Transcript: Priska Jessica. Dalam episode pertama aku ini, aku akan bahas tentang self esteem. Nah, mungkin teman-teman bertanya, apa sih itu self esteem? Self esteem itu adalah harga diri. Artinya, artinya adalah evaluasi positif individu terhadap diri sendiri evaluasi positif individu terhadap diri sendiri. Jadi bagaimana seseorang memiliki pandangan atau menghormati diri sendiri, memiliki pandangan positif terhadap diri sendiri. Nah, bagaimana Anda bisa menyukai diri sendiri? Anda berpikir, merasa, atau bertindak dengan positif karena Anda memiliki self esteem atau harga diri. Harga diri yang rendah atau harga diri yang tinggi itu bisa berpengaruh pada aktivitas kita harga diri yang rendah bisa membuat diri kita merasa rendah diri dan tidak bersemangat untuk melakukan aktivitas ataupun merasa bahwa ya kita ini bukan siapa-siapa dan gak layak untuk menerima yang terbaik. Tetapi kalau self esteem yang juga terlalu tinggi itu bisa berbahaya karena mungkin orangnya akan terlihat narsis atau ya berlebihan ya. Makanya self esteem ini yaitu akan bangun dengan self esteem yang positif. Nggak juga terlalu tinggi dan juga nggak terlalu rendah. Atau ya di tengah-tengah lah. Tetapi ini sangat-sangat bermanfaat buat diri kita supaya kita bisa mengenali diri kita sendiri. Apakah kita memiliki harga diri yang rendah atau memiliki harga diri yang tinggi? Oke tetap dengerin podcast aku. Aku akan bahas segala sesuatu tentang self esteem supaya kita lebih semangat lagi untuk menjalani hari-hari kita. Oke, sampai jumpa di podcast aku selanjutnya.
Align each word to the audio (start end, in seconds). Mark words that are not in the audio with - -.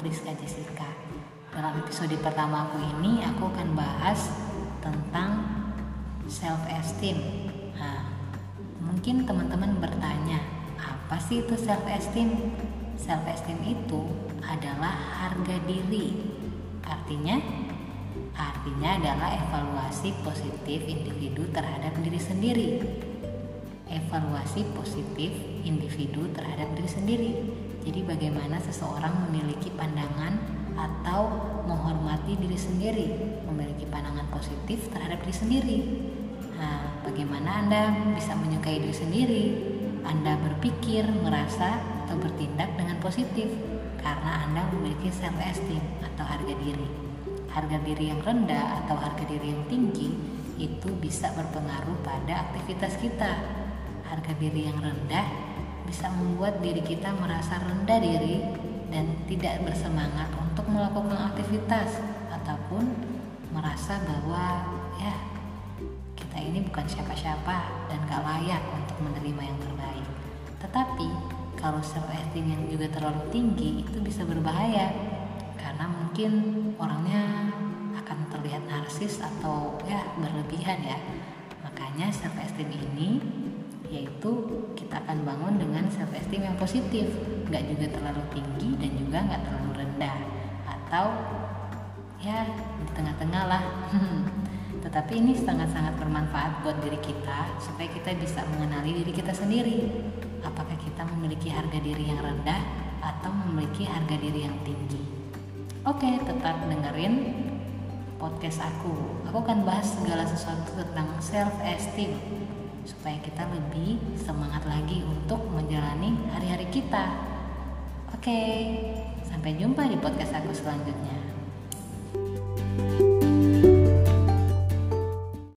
Priska 0.00 0.32
Jessica. 0.32 0.88
Dalam 1.52 1.76
episode 1.84 2.16
pertama 2.24 2.64
aku 2.64 2.80
ini, 2.80 3.20
aku 3.20 3.52
akan 3.52 3.76
bahas 3.76 4.32
tentang 4.80 5.44
self 6.24 6.56
esteem. 6.72 7.20
Nah, 7.76 8.08
mungkin 8.80 9.28
teman-teman 9.28 9.76
bertanya, 9.76 10.40
apa 10.80 11.20
sih 11.20 11.44
itu 11.44 11.52
self 11.52 11.84
esteem? 11.84 12.32
Self 12.96 13.28
esteem 13.28 13.60
itu 13.60 14.08
adalah 14.40 14.96
harga 15.20 15.60
diri. 15.68 16.16
Artinya, 16.80 17.36
artinya 18.32 18.96
adalah 18.96 19.36
evaluasi 19.36 20.16
positif 20.24 20.80
individu 20.88 21.44
terhadap 21.52 21.92
diri 22.00 22.16
sendiri 22.16 22.68
evaluasi 23.90 24.62
positif 24.70 25.34
individu 25.66 26.30
terhadap 26.30 26.70
diri 26.78 26.90
sendiri. 26.90 27.30
Jadi 27.80 28.00
bagaimana 28.04 28.60
seseorang 28.60 29.28
memiliki 29.28 29.72
pandangan 29.72 30.36
atau 30.76 31.28
menghormati 31.64 32.36
diri 32.36 32.56
sendiri, 32.56 33.06
memiliki 33.48 33.88
pandangan 33.88 34.28
positif 34.28 34.88
terhadap 34.92 35.20
diri 35.24 35.36
sendiri. 35.36 35.78
Nah, 36.60 37.00
bagaimana 37.04 37.64
Anda 37.64 37.82
bisa 38.12 38.36
menyukai 38.36 38.84
diri 38.84 38.96
sendiri? 38.96 39.44
Anda 40.04 40.36
berpikir, 40.40 41.08
merasa, 41.24 41.80
atau 42.04 42.16
bertindak 42.20 42.74
dengan 42.74 42.98
positif 42.98 43.48
karena 44.00 44.48
Anda 44.48 44.66
memiliki 44.74 45.12
self 45.14 45.36
esteem 45.38 45.80
atau 46.02 46.24
harga 46.24 46.54
diri. 46.58 46.88
Harga 47.50 47.78
diri 47.86 48.10
yang 48.10 48.20
rendah 48.22 48.84
atau 48.84 48.96
harga 48.98 49.24
diri 49.30 49.54
yang 49.54 49.64
tinggi 49.70 50.10
itu 50.60 50.90
bisa 51.00 51.32
berpengaruh 51.32 51.96
pada 52.04 52.50
aktivitas 52.50 53.00
kita 53.00 53.32
harga 54.10 54.32
diri 54.36 54.68
yang 54.68 54.78
rendah 54.82 55.49
bisa 55.90 56.06
membuat 56.14 56.62
diri 56.62 56.78
kita 56.86 57.10
merasa 57.18 57.58
rendah 57.58 57.98
diri 57.98 58.46
dan 58.94 59.10
tidak 59.26 59.58
bersemangat 59.66 60.30
untuk 60.38 60.70
melakukan 60.70 61.34
aktivitas 61.34 61.98
ataupun 62.30 62.86
merasa 63.50 63.98
bahwa 64.06 64.70
ya 65.02 65.18
kita 66.14 66.38
ini 66.38 66.62
bukan 66.62 66.86
siapa-siapa 66.86 67.90
dan 67.90 67.98
gak 68.06 68.22
layak 68.22 68.62
untuk 68.70 69.02
menerima 69.02 69.42
yang 69.50 69.58
terbaik. 69.58 70.06
Tetapi 70.62 71.08
kalau 71.58 71.82
self 71.82 72.06
esteem 72.14 72.54
yang 72.54 72.62
juga 72.70 72.86
terlalu 72.86 73.26
tinggi 73.34 73.82
itu 73.82 73.98
bisa 73.98 74.22
berbahaya 74.22 74.94
karena 75.58 75.90
mungkin 75.90 76.30
orangnya 76.78 77.50
akan 77.98 78.30
terlihat 78.30 78.62
narsis 78.70 79.18
atau 79.18 79.74
ya 79.90 80.06
berlebihan 80.14 80.86
ya. 80.86 80.98
Makanya 81.66 82.14
self 82.14 82.38
esteem 82.38 82.70
ini 82.78 83.18
yaitu 83.90 84.30
akan 85.10 85.26
bangun 85.26 85.54
dengan 85.58 85.84
self 85.90 86.14
esteem 86.14 86.46
yang 86.46 86.54
positif. 86.54 87.10
Nggak 87.50 87.66
juga 87.66 87.98
terlalu 87.98 88.22
tinggi 88.30 88.70
dan 88.78 88.90
juga 88.94 89.18
nggak 89.26 89.42
terlalu 89.42 89.70
rendah. 89.82 90.16
Atau 90.70 91.06
ya 92.22 92.46
di 92.78 92.86
tengah-tengah 92.94 93.42
lah. 93.50 93.62
Tetapi 94.86 95.12
ini 95.18 95.34
sangat-sangat 95.34 95.98
bermanfaat 95.98 96.62
buat 96.62 96.78
diri 96.78 97.02
kita 97.02 97.58
supaya 97.58 97.90
kita 97.90 98.14
bisa 98.22 98.46
mengenali 98.54 99.02
diri 99.02 99.10
kita 99.10 99.34
sendiri. 99.34 99.90
Apakah 100.46 100.78
kita 100.78 101.02
memiliki 101.10 101.50
harga 101.50 101.82
diri 101.82 102.06
yang 102.06 102.22
rendah 102.22 102.62
atau 103.02 103.34
memiliki 103.34 103.90
harga 103.90 104.14
diri 104.14 104.46
yang 104.46 104.54
tinggi? 104.62 105.02
Oke 105.90 106.22
tetap 106.22 106.54
dengerin 106.70 107.34
podcast 108.14 108.62
aku. 108.62 109.26
Aku 109.26 109.42
akan 109.42 109.66
bahas 109.66 109.90
segala 109.90 110.22
sesuatu 110.22 110.70
tentang 110.78 111.18
self 111.18 111.58
esteem 111.66 112.14
supaya 112.84 113.16
kita 113.20 113.46
lebih 113.50 114.00
semangat 114.16 114.64
lagi 114.66 115.04
untuk 115.04 115.40
menjalani 115.52 116.16
hari-hari 116.32 116.66
kita. 116.68 117.12
Oke, 118.12 118.40
sampai 119.24 119.56
jumpa 119.56 119.86
di 119.86 119.96
podcast 119.96 120.36
aku 120.36 120.52
selanjutnya. 120.52 121.29